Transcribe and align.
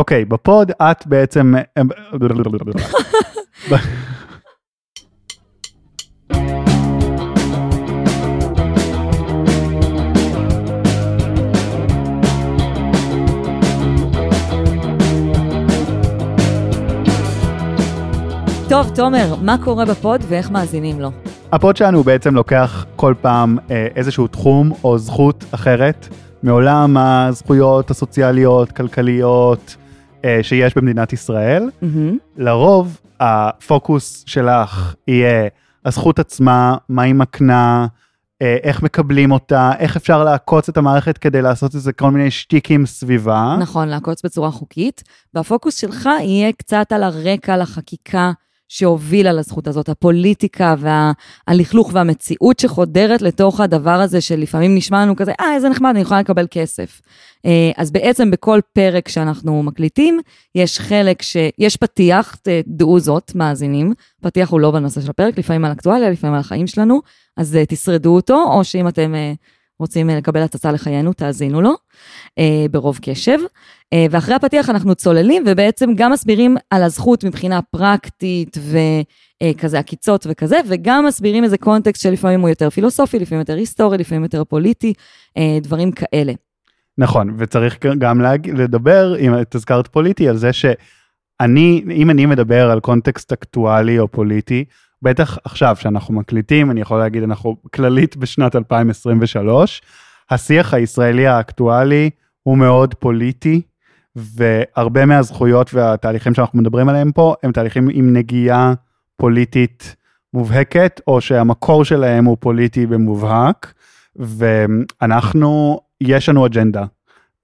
אוקיי, 0.00 0.24
בפוד 0.24 0.70
את 0.82 1.06
בעצם... 1.06 1.54
טוב, 18.68 18.90
תומר, 18.94 19.34
מה 19.42 19.56
קורה 19.64 19.84
בפוד 19.84 20.20
ואיך 20.28 20.50
מאזינים 20.50 21.00
לו? 21.00 21.10
הפוד 21.52 21.76
שלנו 21.76 22.02
בעצם 22.02 22.34
לוקח 22.34 22.86
כל 22.96 23.14
פעם 23.20 23.58
אה, 23.70 23.86
איזשהו 23.96 24.26
תחום 24.26 24.72
או 24.84 24.98
זכות 24.98 25.44
אחרת 25.50 26.08
מעולם 26.42 26.96
הזכויות 26.96 27.90
הסוציאליות, 27.90 28.72
כלכליות, 28.72 29.76
שיש 30.42 30.74
במדינת 30.76 31.12
ישראל. 31.12 31.70
Mm-hmm. 31.82 32.14
לרוב 32.36 33.00
הפוקוס 33.20 34.24
שלך 34.26 34.94
יהיה 35.08 35.48
הזכות 35.84 36.18
עצמה, 36.18 36.76
מה 36.88 37.02
היא 37.02 37.14
מקנה, 37.14 37.86
אה, 38.42 38.56
איך 38.62 38.82
מקבלים 38.82 39.32
אותה, 39.32 39.72
איך 39.78 39.96
אפשר 39.96 40.24
לעקוץ 40.24 40.68
את 40.68 40.76
המערכת 40.76 41.18
כדי 41.18 41.42
לעשות 41.42 41.74
איזה 41.74 41.92
כל 41.92 42.10
מיני 42.10 42.30
שטיקים 42.30 42.86
סביבה. 42.86 43.56
נכון, 43.60 43.88
לעקוץ 43.88 44.24
בצורה 44.24 44.50
חוקית. 44.50 45.02
והפוקוס 45.34 45.76
שלך 45.76 46.08
יהיה 46.20 46.52
קצת 46.52 46.92
על 46.92 47.02
הרקע 47.02 47.56
לחקיקה 47.56 48.32
שהובילה 48.72 49.32
לזכות 49.32 49.66
הזאת, 49.66 49.88
הפוליטיקה 49.88 50.74
והלכלוך 51.48 51.90
והמציאות 51.94 52.58
שחודרת 52.58 53.22
לתוך 53.22 53.60
הדבר 53.60 53.90
הזה 53.90 54.20
שלפעמים 54.20 54.74
נשמע 54.74 55.02
לנו 55.02 55.16
כזה, 55.16 55.32
אה, 55.40 55.54
איזה 55.54 55.68
נחמד, 55.68 55.90
אני 55.90 56.00
יכולה 56.00 56.20
לקבל 56.20 56.46
כסף. 56.50 57.00
אה, 57.46 57.70
אז 57.76 57.90
בעצם 57.90 58.30
בכל 58.30 58.60
פרק 58.72 59.08
שאנחנו 59.08 59.62
מקליטים, 59.62 60.20
יש 60.54 60.80
חלק 60.80 61.22
שיש 61.22 61.76
פתיח, 61.76 62.36
דעו 62.66 63.00
זאת, 63.00 63.32
מאזינים, 63.34 63.92
פתיח 64.20 64.50
הוא 64.50 64.60
לא 64.60 64.70
בנושא 64.70 65.00
של 65.00 65.10
הפרק, 65.10 65.38
לפעמים 65.38 65.64
על 65.64 65.72
אקטואליה, 65.72 66.10
לפעמים 66.10 66.34
על 66.34 66.40
החיים 66.40 66.66
שלנו, 66.66 67.00
אז 67.36 67.56
אה, 67.56 67.66
תשרדו 67.66 68.14
אותו, 68.14 68.44
או 68.54 68.64
שאם 68.64 68.88
אתם 68.88 69.14
אה, 69.14 69.32
רוצים 69.80 70.08
לקבל 70.08 70.42
הצצה 70.42 70.72
לחיינו, 70.72 71.12
תאזינו 71.12 71.60
לו 71.60 71.74
אה, 72.38 72.66
ברוב 72.70 72.98
קשב. 73.02 73.38
אה, 73.92 74.06
ואחרי 74.10 74.34
הפתיח 74.34 74.70
אנחנו 74.70 74.94
צוללים, 74.94 75.44
ובעצם 75.46 75.90
גם 75.94 76.12
מסבירים 76.12 76.56
על 76.70 76.82
הזכות 76.82 77.24
מבחינה 77.24 77.62
פרקטית 77.62 78.58
וכזה 79.42 79.78
עקיצות 79.78 80.26
וכזה, 80.30 80.56
וגם 80.68 81.06
מסבירים 81.06 81.44
איזה 81.44 81.58
קונטקסט 81.58 82.02
שלפעמים 82.02 82.40
הוא 82.40 82.48
יותר 82.48 82.70
פילוסופי, 82.70 83.18
לפעמים 83.18 83.40
יותר 83.40 83.54
היסטורי, 83.54 83.98
לפעמים 83.98 84.22
יותר 84.22 84.44
פוליטי, 84.44 84.92
אה, 85.36 85.58
דברים 85.62 85.92
כאלה. 85.92 86.32
נכון, 86.98 87.34
וצריך 87.38 87.78
גם 87.98 88.20
להג... 88.20 88.50
לדבר, 88.50 89.16
אם 89.18 89.40
את 89.40 89.54
הזכרת 89.54 89.86
פוליטי, 89.86 90.28
על 90.28 90.36
זה 90.36 90.52
שאני, 90.52 91.84
אם 91.90 92.10
אני 92.10 92.26
מדבר 92.26 92.70
על 92.70 92.80
קונטקסט 92.80 93.32
אקטואלי 93.32 93.98
או 93.98 94.08
פוליטי, 94.08 94.64
בטח 95.02 95.38
עכשיו 95.44 95.76
שאנחנו 95.80 96.14
מקליטים, 96.14 96.70
אני 96.70 96.80
יכול 96.80 96.98
להגיד, 96.98 97.22
אנחנו 97.22 97.56
כללית 97.74 98.16
בשנת 98.16 98.56
2023, 98.56 99.82
השיח 100.30 100.74
הישראלי 100.74 101.26
האקטואלי 101.26 102.10
הוא 102.42 102.58
מאוד 102.58 102.94
פוליטי, 102.94 103.62
והרבה 104.16 105.06
מהזכויות 105.06 105.74
והתהליכים 105.74 106.34
שאנחנו 106.34 106.58
מדברים 106.58 106.88
עליהם 106.88 107.12
פה, 107.12 107.34
הם 107.42 107.52
תהליכים 107.52 107.88
עם 107.92 108.12
נגיעה 108.12 108.74
פוליטית 109.16 109.96
מובהקת, 110.34 111.00
או 111.06 111.20
שהמקור 111.20 111.84
שלהם 111.84 112.24
הוא 112.24 112.36
פוליטי 112.40 112.86
במובהק, 112.86 113.72
ואנחנו, 114.16 115.80
יש 116.00 116.28
לנו 116.28 116.46
אג'נדה 116.46 116.84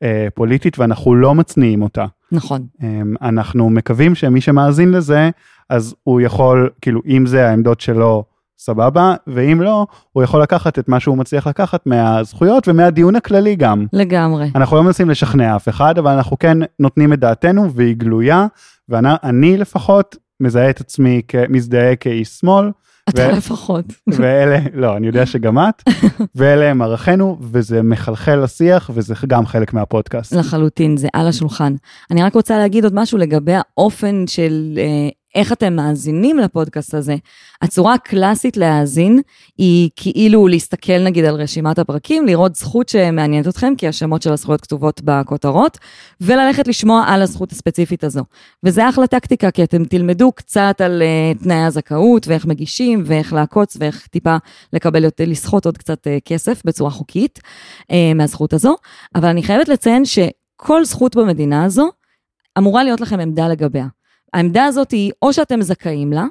אה, 0.02 0.28
פוליטית 0.34 0.78
ואנחנו 0.78 1.14
לא 1.14 1.34
מצניעים 1.34 1.82
אותה. 1.82 2.06
נכון. 2.32 2.66
אה, 2.82 2.88
אנחנו 3.22 3.70
מקווים 3.70 4.14
שמי 4.14 4.40
שמאזין 4.40 4.90
לזה, 4.90 5.30
אז 5.70 5.94
הוא 6.02 6.20
יכול, 6.20 6.70
כאילו, 6.80 7.00
אם 7.06 7.26
זה 7.26 7.48
העמדות 7.48 7.80
שלו, 7.80 8.24
סבבה, 8.58 9.14
ואם 9.26 9.62
לא, 9.62 9.86
הוא 10.12 10.22
יכול 10.22 10.42
לקחת 10.42 10.78
את 10.78 10.88
מה 10.88 11.00
שהוא 11.00 11.18
מצליח 11.18 11.46
לקחת 11.46 11.86
מהזכויות 11.86 12.68
ומהדיון 12.68 13.16
הכללי 13.16 13.56
גם. 13.56 13.86
לגמרי. 13.92 14.50
אנחנו 14.54 14.76
לא 14.76 14.82
מנסים 14.82 15.10
לשכנע 15.10 15.56
אף 15.56 15.68
אחד, 15.68 15.98
אבל 15.98 16.10
אנחנו 16.10 16.38
כן 16.38 16.58
נותנים 16.78 17.12
את 17.12 17.18
דעתנו 17.18 17.72
והיא 17.72 17.96
גלויה, 17.96 18.46
ואני 18.88 19.56
לפחות 19.56 20.16
מזהה 20.40 20.70
את 20.70 20.80
עצמי 20.80 21.22
כמזדהה 21.28 21.96
כאיש 21.96 22.28
שמאל. 22.28 22.70
אתה. 23.08 23.32
לפחות. 23.32 23.84
ואלה, 24.06 24.58
לא, 24.74 24.96
אני 24.96 25.06
יודע 25.06 25.26
שגם 25.26 25.58
את, 25.58 25.82
ואלה 26.36 26.70
הם 26.70 26.82
ערכינו, 26.82 27.38
וזה 27.40 27.82
מחלחל 27.82 28.36
לשיח, 28.36 28.90
וזה 28.94 29.14
גם 29.26 29.46
חלק 29.46 29.72
מהפודקאסט. 29.72 30.32
לחלוטין, 30.32 30.96
זה 30.96 31.08
על 31.12 31.28
השולחן. 31.28 31.74
אני 32.10 32.22
רק 32.22 32.34
רוצה 32.34 32.58
להגיד 32.58 32.84
עוד 32.84 32.94
משהו 32.94 33.18
לגבי 33.18 33.52
האופן 33.54 34.26
של 34.26 34.78
אה, 34.78 35.08
איך 35.36 35.52
אתם 35.52 35.76
מאזינים 35.76 36.38
לפודקאסט 36.38 36.94
הזה. 36.94 37.16
הצורה 37.62 37.94
הקלאסית 37.94 38.56
להאזין 38.56 39.20
היא 39.58 39.90
כאילו 39.96 40.48
להסתכל 40.48 40.98
נגיד 40.98 41.24
על 41.24 41.34
רשימת 41.34 41.78
הפרקים, 41.78 42.26
לראות 42.26 42.56
זכות 42.56 42.88
שמעניינת 42.88 43.48
אתכם, 43.48 43.72
כי 43.78 43.88
השמות 43.88 44.22
של 44.22 44.32
הזכויות 44.32 44.60
כתובות 44.60 45.00
בכותרות, 45.04 45.78
וללכת 46.20 46.68
לשמוע 46.68 47.04
על 47.06 47.22
הזכות 47.22 47.52
הספציפית 47.52 48.04
הזו. 48.04 48.24
וזה 48.62 48.88
אחלה 48.88 49.06
טקטיקה, 49.06 49.50
כי 49.50 49.64
אתם 49.64 49.84
תלמדו 49.84 50.32
קצת 50.32 50.80
על 50.80 51.02
uh, 51.02 51.42
תנאי 51.42 51.64
הזכאות, 51.64 52.28
ואיך 52.28 52.46
מגישים, 52.46 53.02
ואיך 53.06 53.32
לעקוץ, 53.32 53.76
ואיך 53.80 54.06
טיפה 54.06 54.36
לקבל 54.72 55.04
לסחוט 55.20 55.64
עוד 55.64 55.78
קצת 55.78 56.06
uh, 56.06 56.10
כסף 56.24 56.62
בצורה 56.64 56.90
חוקית 56.90 57.38
uh, 57.82 57.94
מהזכות 58.14 58.52
הזו. 58.52 58.76
אבל 59.14 59.28
אני 59.28 59.42
חייבת 59.42 59.68
לציין 59.68 60.04
שכל 60.04 60.84
זכות 60.84 61.16
במדינה 61.16 61.64
הזו, 61.64 61.90
אמורה 62.58 62.84
להיות 62.84 63.00
לכם 63.00 63.20
עמדה 63.20 63.48
לגביה. 63.48 63.86
העמדה 64.36 64.64
הזאת 64.64 64.90
היא 64.90 65.12
או 65.22 65.32
שאתם 65.32 65.62
זכאים 65.62 66.12
לה, 66.12 66.24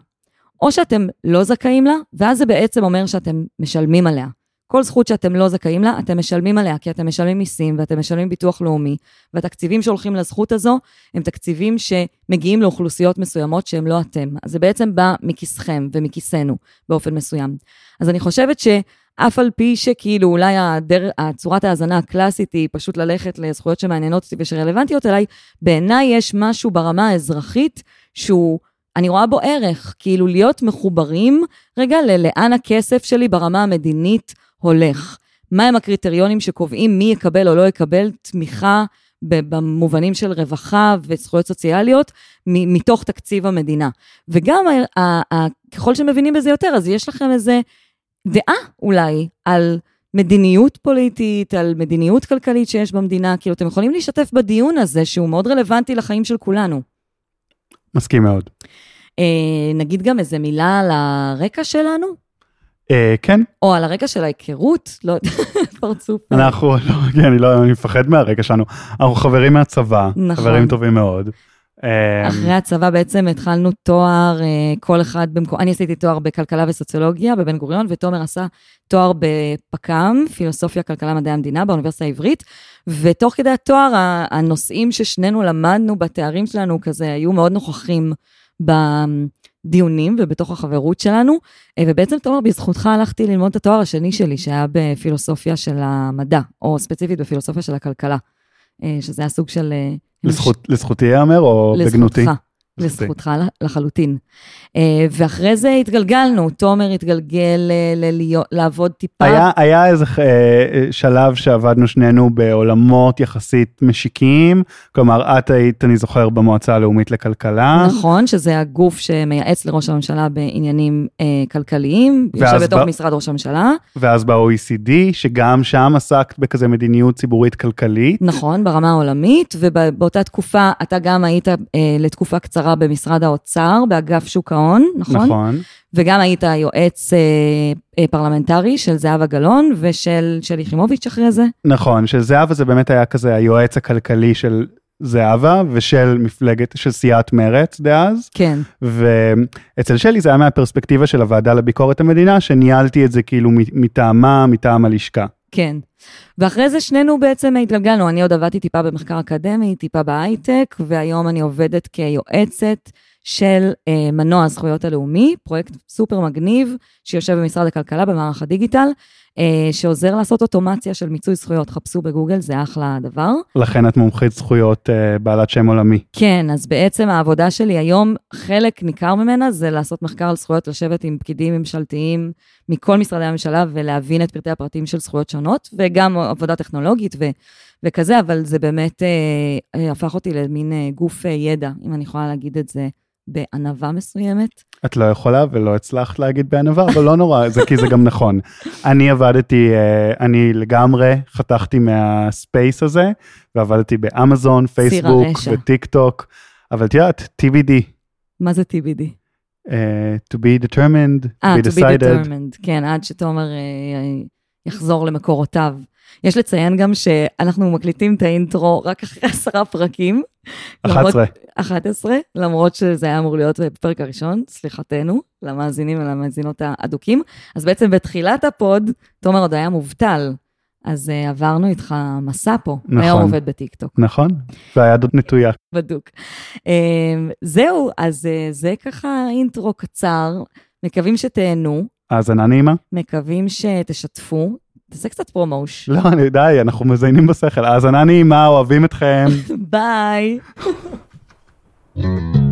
או 0.62 0.72
שאתם 0.72 1.08
לא 1.24 1.44
זכאים 1.44 1.86
לה, 1.86 1.94
ואז 2.14 2.38
זה 2.38 2.46
בעצם 2.46 2.84
אומר 2.84 3.06
שאתם 3.06 3.44
משלמים 3.60 4.08
עליה. 4.08 4.28
כל 4.68 4.84
זכות 4.84 5.08
שאתם 5.08 5.36
לא 5.36 5.50
זכאים 5.50 5.84
לה, 5.84 6.00
אתם 6.00 6.18
משלמים 6.18 6.58
עליה, 6.58 6.78
כי 6.78 6.90
אתם 6.90 7.08
משלמים 7.08 7.38
מיסים 7.38 7.76
ואתם 7.80 8.00
משלמים 8.00 8.30
ביטוח 8.30 8.62
לאומי, 8.62 8.98
והתקציבים 9.34 9.82
שהולכים 9.82 10.16
לזכות 10.16 10.52
הזו 10.52 10.80
הם 11.14 11.24
תקציבים 11.24 11.76
שמגיעים 11.78 12.62
לאוכלוסיות 12.62 13.18
מסוימות 13.18 13.68
שהם 13.68 13.88
לא 13.88 14.02
אתם. 14.02 14.30
אז 14.44 14.52
זה 14.52 14.60
בעצם 14.60 14.96
בא 14.96 15.16
מכיסכם 15.22 15.88
ומכיסנו 15.94 16.58
באופן 16.90 17.14
מסוים. 17.14 17.58
אז 18.00 18.10
אני 18.10 18.20
חושבת 18.20 18.60
שאף 18.60 19.40
על 19.40 19.50
פי 19.56 19.76
שכאילו 19.76 20.28
אולי 20.28 20.58
הדר... 20.58 21.10
הצורת 21.18 21.64
ההאזנה 21.64 21.98
הקלאסית 21.98 22.54
היא 22.54 22.70
פשוט 22.72 22.98
ללכת 22.98 23.40
לזכויות 23.40 23.80
שמעניינות 23.80 24.24
אותי 24.24 24.36
ושרלוונטיות 24.40 25.06
אליי, 25.06 25.26
בעיניי 25.62 26.06
יש 26.06 26.34
משהו 26.34 26.72
ברמה 26.72 27.10
האזרחית 27.10 27.84
שהוא... 28.14 28.60
אני 28.98 29.10
רואה 29.10 29.28
בו 29.28 29.40
ערך, 29.40 29.96
כאילו 30.00 30.28
להיות 30.28 30.62
מחוברים 30.62 31.44
רגע 31.80 31.98
ללאן 32.08 32.54
הכסף 32.54 33.04
שלי 33.06 33.28
ברמה 33.28 33.64
המדינית 33.64 34.34
הולך. 34.66 35.18
מהם 35.52 35.76
הקריטריונים 35.76 36.40
שקובעים 36.40 36.98
מי 36.98 37.12
יקבל 37.12 37.48
או 37.48 37.56
לא 37.56 37.68
יקבל 37.68 38.12
תמיכה 38.22 38.86
במובנים 39.22 40.14
של 40.14 40.32
רווחה 40.32 40.96
וזכויות 41.02 41.48
סוציאליות 41.48 42.12
מתוך 42.48 43.04
תקציב 43.04 43.46
המדינה. 43.46 43.90
וגם 44.28 44.66
ככל 45.76 45.96
שמבינים 45.96 46.34
בזה 46.34 46.50
יותר, 46.50 46.68
אז 46.68 46.88
יש 46.88 47.10
לכם 47.10 47.32
איזה 47.32 47.62
דעה 48.28 48.56
אולי 48.82 49.28
על 49.46 49.80
מדיניות 50.14 50.78
פוליטית, 50.82 51.54
על 51.54 51.74
מדיניות 51.78 52.26
כלכלית 52.26 52.70
שיש 52.70 52.92
במדינה, 52.92 53.38
כאילו 53.38 53.54
אתם 53.54 53.68
יכולים 53.68 53.92
להשתתף 53.92 54.30
בדיון 54.34 54.78
הזה 54.78 55.06
שהוא 55.06 55.30
מאוד 55.30 55.48
רלוונטי 55.48 55.96
לחיים 55.96 56.24
של 56.24 56.38
כולנו. 56.38 56.82
מסכים 57.96 58.24
מאוד. 58.24 58.50
אה, 59.20 59.74
נגיד 59.76 60.02
גם 60.02 60.20
איזה 60.20 60.40
מילה 60.40 60.80
על 60.80 60.90
הרקע 60.92 61.64
שלנו? 61.64 62.25
אה, 62.92 63.16
כן. 63.22 63.42
או 63.62 63.74
על 63.74 63.84
הרקע 63.84 64.08
של 64.08 64.24
ההיכרות, 64.24 64.98
לא 65.04 65.18
פרצוף. 65.80 66.22
אנחנו, 66.32 66.72
לא, 66.74 66.94
כן, 67.14 67.26
אני 67.26 67.38
לא, 67.38 67.64
אני 67.64 67.72
מפחד 67.72 68.10
מהרקע 68.10 68.44
שלנו. 68.44 68.66
אנחנו 68.92 69.16
חברים 69.16 69.54
מהצבא, 69.54 70.10
נכון. 70.16 70.36
חברים 70.36 70.68
טובים 70.68 70.94
מאוד. 70.94 71.30
אה, 71.84 72.28
אחרי 72.28 72.54
הצבא 72.54 72.90
בעצם 72.90 73.28
התחלנו 73.28 73.70
תואר, 73.84 74.42
אה, 74.42 74.74
כל 74.80 75.02
אחד 75.02 75.28
במקום, 75.34 75.60
אני 75.60 75.72
עשיתי 75.72 75.96
תואר 75.96 76.20
בכלכלה 76.20 76.66
וסוציולוגיה 76.68 77.36
בבן 77.36 77.58
גוריון, 77.58 77.86
ותומר 77.90 78.22
עשה 78.22 78.48
תואר 78.88 79.12
בפק"ם, 79.20 80.26
פילוסופיה, 80.36 80.84
כלכלה, 80.84 81.14
מדעי 81.14 81.34
המדינה, 81.34 81.66
באוניברסיטה 81.66 82.06
העברית, 82.06 82.44
ותוך 82.88 83.34
כדי 83.34 83.50
התואר, 83.50 83.92
הנושאים 84.32 84.92
ששנינו 84.92 85.44
למדנו 85.44 85.96
בתארים 85.96 86.46
שלנו 86.46 86.82
כזה 86.82 87.14
היו 87.14 87.32
מאוד 87.32 87.52
נוכחים 87.52 88.14
בדיונים 89.66 90.16
ובתוך 90.20 90.52
החברות 90.52 91.00
שלנו, 91.00 91.38
אה, 91.78 91.84
ובעצם 91.88 92.18
תומר, 92.24 92.42
בזכותך 92.42 92.86
הלכתי 92.86 93.28
ללמוד 93.28 93.50
את 93.50 93.56
התואר 93.56 93.80
השני 93.80 94.12
שלי, 94.12 94.38
שהיה 94.38 94.66
בפילוסופיה 94.72 95.56
של 95.58 95.78
המדע, 95.78 96.42
או 96.62 96.80
ספציפית 96.80 97.20
בפילוסופיה 97.20 97.62
של 97.62 97.74
הכלכלה, 97.74 98.18
שזה 99.02 99.22
היה 99.22 99.30
סוג 99.30 99.50
של... 99.50 99.74
לזכות, 100.24 100.70
לזכותי 100.70 101.06
ייאמר 101.06 101.40
או 101.40 101.74
לזכותך. 101.78 101.96
בגנותי? 101.96 102.22
לזכותך 102.22 102.45
לחלוטין. 103.62 104.18
אה, 104.76 105.06
ואחרי 105.12 105.58
זה 105.58 105.76
התגלגלנו, 105.82 106.50
תומר 106.50 106.92
התגלגל 106.92 107.72
אה, 107.72 108.12
לעבוד 108.52 108.92
טיפה. 108.92 109.26
היה, 109.26 109.52
היה 109.56 109.88
איזה 109.88 110.06
אה, 110.20 110.88
שלב 110.92 111.36
שעבדנו 111.36 111.88
שנינו 111.88 112.30
בעולמות 112.30 113.20
יחסית 113.20 113.80
משיקים, 113.82 114.64
כלומר 114.96 115.38
את 115.38 115.50
היית, 115.50 115.84
אני 115.84 115.98
זוכר, 115.98 116.30
במועצה 116.30 116.76
הלאומית 116.76 117.12
לכלכלה. 117.12 117.88
נכון, 117.88 118.28
שזה 118.28 118.60
הגוף 118.60 119.00
שמייעץ 119.00 119.66
לראש 119.66 119.90
הממשלה 119.90 120.30
בעניינים 120.30 121.08
אה, 121.22 121.26
כלכליים, 121.52 122.30
יושב 122.36 122.58
בתוך 122.64 122.80
ב... 122.80 122.86
משרד 122.86 123.14
ראש 123.14 123.30
הממשלה. 123.30 123.72
ואז 123.96 124.24
ב-OECD, 124.24 124.92
שגם 125.12 125.64
שם 125.64 125.94
עסקת 125.96 126.40
בכזה 126.40 126.68
מדיניות 126.68 127.16
ציבורית 127.16 127.56
כלכלית. 127.56 128.22
נכון, 128.22 128.64
ברמה 128.64 128.90
העולמית, 128.90 129.56
ובאותה 129.60 130.24
תקופה 130.24 130.72
אתה 130.82 131.00
גם 131.00 131.24
היית 131.24 131.48
אה, 131.48 131.56
לתקופה 132.00 132.40
קצרה 132.40 132.65
במשרד 132.74 133.24
האוצר, 133.24 133.84
באגף 133.90 134.28
שוק 134.28 134.52
ההון, 134.52 134.86
נכון? 134.98 135.26
נכון. 135.26 135.58
וגם 135.94 136.20
היית 136.20 136.44
יועץ 136.44 137.14
אה, 137.14 137.20
אה, 138.00 138.08
פרלמנטרי 138.08 138.78
של 138.78 138.96
זהבה 138.98 139.26
גלאון 139.26 139.72
ושל 139.80 140.40
שלי 140.42 140.62
יחימוביץ' 140.62 141.08
אחרי 141.08 141.32
זה. 141.32 141.46
נכון, 141.66 142.08
של 142.08 142.20
זהבה 142.20 142.54
זה 142.54 142.66
באמת 142.66 142.90
היה 142.90 143.06
כזה 143.06 143.36
היועץ 143.36 143.78
הכלכלי 143.78 144.34
של 144.34 144.66
זהבה 145.00 145.64
ושל 145.72 146.18
מפלגת, 146.18 146.78
של 146.78 146.92
סיעת 146.92 147.34
מרצ 147.34 147.82
דאז. 147.82 148.30
כן. 148.34 148.60
ואצל 148.82 149.98
שלי 149.98 150.22
זה 150.22 150.30
היה 150.30 150.38
מהפרספקטיבה 150.38 151.08
של 151.08 151.22
הוועדה 151.22 151.54
לביקורת 151.54 152.00
המדינה, 152.00 152.40
שניהלתי 152.40 153.06
את 153.06 153.12
זה 153.12 153.22
כאילו 153.24 153.50
מטעמה, 153.74 154.48
מטעם 154.48 154.86
הלשכה. 154.86 155.26
כן. 155.56 155.78
ואחרי 156.38 156.70
זה 156.70 156.82
שנינו 156.82 157.20
בעצם 157.20 157.56
התגלגלנו, 157.56 158.10
אני 158.10 158.22
עוד 158.22 158.34
עבדתי 158.34 158.60
טיפה 158.60 158.82
במחקר 158.82 159.20
אקדמי, 159.20 159.76
טיפה 159.76 160.04
בהייטק, 160.04 160.76
והיום 160.80 161.28
אני 161.28 161.40
עובדת 161.40 161.88
כיועצת 161.88 162.92
של 163.24 163.72
אה, 163.88 164.12
מנוע 164.12 164.44
הזכויות 164.44 164.86
הלאומי, 164.86 165.36
פרויקט 165.44 165.72
סופר 165.90 166.20
מגניב 166.20 166.76
שיושב 167.04 167.34
במשרד 167.34 167.68
הכלכלה 167.68 168.06
במערך 168.06 168.42
הדיגיטל, 168.42 168.88
שעוזר 169.72 170.16
לעשות 170.16 170.42
אוטומציה 170.42 170.94
של 170.94 171.10
מיצוי 171.10 171.36
זכויות, 171.36 171.70
חפשו 171.70 172.02
בגוגל, 172.02 172.40
זה 172.40 172.64
אחלה 172.64 172.98
דבר. 173.02 173.32
לכן 173.56 173.88
את 173.88 173.98
מומחית 173.98 174.32
זכויות 174.32 174.90
אה, 174.90 175.20
בעלת 175.20 175.50
שם 175.50 175.68
עולמי. 175.68 176.00
כן, 176.14 176.50
אז 176.50 176.68
בעצם 176.68 177.10
העבודה 177.10 177.52
שלי 177.52 177.78
היום, 177.78 178.16
חלק 178.34 178.84
ניכר 178.84 179.16
ממנה 179.16 179.52
זה 179.52 179.70
לעשות 179.70 180.02
מחקר 180.02 180.30
על 180.30 180.36
זכויות, 180.36 180.68
לשבת 180.68 181.04
עם 181.04 181.18
פקידים 181.20 181.56
ממשלתיים 181.56 182.32
מכל 182.70 182.98
משרדי 182.98 183.26
הממשלה 183.26 183.66
ולהבין 183.74 184.22
את 184.24 184.32
פרטי 184.32 184.50
הפרטים 184.50 184.86
של 184.86 185.00
זכויות 185.00 185.30
שונות, 185.30 185.70
וגם 185.78 186.18
עבודה 186.18 186.56
טכנולוגית 186.56 187.16
ו... 187.20 187.26
וכזה, 187.84 188.20
אבל 188.20 188.46
זה 188.46 188.60
באמת 188.60 189.04
אה, 189.04 189.08
אה 189.76 189.92
הפך 189.92 190.14
אותי 190.14 190.34
למין 190.34 190.74
אה, 190.74 190.90
גוף 190.96 191.26
אה, 191.26 191.32
ידע, 191.32 191.72
אם 191.84 191.94
אני 191.94 192.04
יכולה 192.04 192.28
להגיד 192.28 192.58
את 192.58 192.70
זה 192.70 192.88
בענווה 193.28 193.92
מסוימת. 193.92 194.64
את 194.86 194.98
לא 194.98 195.06
יכולה 195.06 195.46
ולא 195.52 195.76
הצלחת 195.76 196.20
להגיד 196.20 196.50
בענווה, 196.50 196.86
אבל 196.94 197.04
לא 197.04 197.16
נורא, 197.16 197.50
זה 197.50 197.62
כי 197.68 197.78
זה 197.78 197.88
גם 197.88 198.04
נכון. 198.04 198.40
אני 198.86 199.10
עבדתי, 199.10 199.70
אה, 199.74 200.26
אני 200.26 200.54
לגמרי 200.54 201.16
חתכתי 201.32 201.80
מהספייס 201.80 202.84
הזה, 202.84 203.12
ועבדתי 203.56 203.98
באמזון, 203.98 204.68
פייסבוק 204.68 205.38
וטיק 205.52 205.86
טוק, 205.86 206.28
אבל 206.72 206.86
את 206.86 206.94
יודעת, 206.94 207.42
TBD. 207.42 207.72
מה 208.40 208.54
זה 208.54 208.62
TBD? 208.62 209.02
Uh, 209.68 209.72
to 210.34 210.38
be 210.38 210.60
determined, 210.68 211.26
아, 211.44 211.48
to 211.48 211.60
be 211.60 211.62
decided. 211.62 212.00
to 212.00 212.04
be 212.04 212.28
determined, 212.28 212.58
כן, 212.64 212.84
עד 212.84 213.04
שתומר 213.04 213.46
uh, 213.46 214.28
יחזור 214.66 215.06
למקורותיו. 215.06 215.76
יש 216.24 216.38
לציין 216.38 216.78
גם 216.78 216.94
שאנחנו 216.94 217.72
מקליטים 217.72 218.16
את 218.16 218.22
האינטרו 218.22 218.82
רק 218.86 219.04
אחרי 219.04 219.30
עשרה 219.30 219.66
פרקים. 219.66 220.24
11. 220.84 221.24
11, 221.56 222.18
למרות 222.36 222.76
שזה 222.76 223.06
היה 223.06 223.20
אמור 223.20 223.38
להיות 223.38 223.60
בפרק 223.60 224.02
הראשון, 224.02 224.44
סליחתנו, 224.50 225.22
למאזינים 225.42 225.98
ולמאזינות 226.00 226.62
האדוקים. 226.66 227.22
אז 227.56 227.66
בעצם 227.66 227.90
בתחילת 227.90 228.44
הפוד, 228.44 228.92
תומר 229.20 229.40
עוד 229.40 229.54
היה 229.54 229.70
מובטל. 229.70 230.34
אז 230.86 231.10
אה, 231.10 231.30
עברנו 231.30 231.68
איתך 231.68 231.96
מסע 232.22 232.56
פה, 232.64 232.78
נכון, 232.86 232.98
היום 232.98 233.22
עובד 233.22 233.46
בטיקטוק. 233.46 234.00
נכון, 234.00 234.28
והיד 234.76 235.04
עוד 235.04 235.12
נטויה. 235.14 235.52
בדוק. 235.74 236.10
אה, 236.56 236.62
זהו, 237.42 237.90
אז 237.98 238.26
אה, 238.26 238.54
זה 238.54 238.74
ככה 238.86 239.26
אינטרו 239.30 239.74
קצר, 239.74 240.44
מקווים 240.86 241.18
שתהנו. 241.18 241.84
האזנה 242.10 242.48
נעימה. 242.48 242.74
מקווים 242.92 243.50
שתשתפו, 243.50 244.58
תעשה 244.92 245.10
קצת 245.10 245.30
פרומוש. 245.30 245.90
לא, 245.90 246.02
אני 246.06 246.30
די, 246.30 246.58
אנחנו 246.62 246.86
מזיינים 246.86 247.28
בשכל. 247.28 247.66
האזנה 247.66 248.04
נעימה, 248.04 248.48
אוהבים 248.48 248.86
אתכם. 248.86 249.26
Bye. 249.70 250.42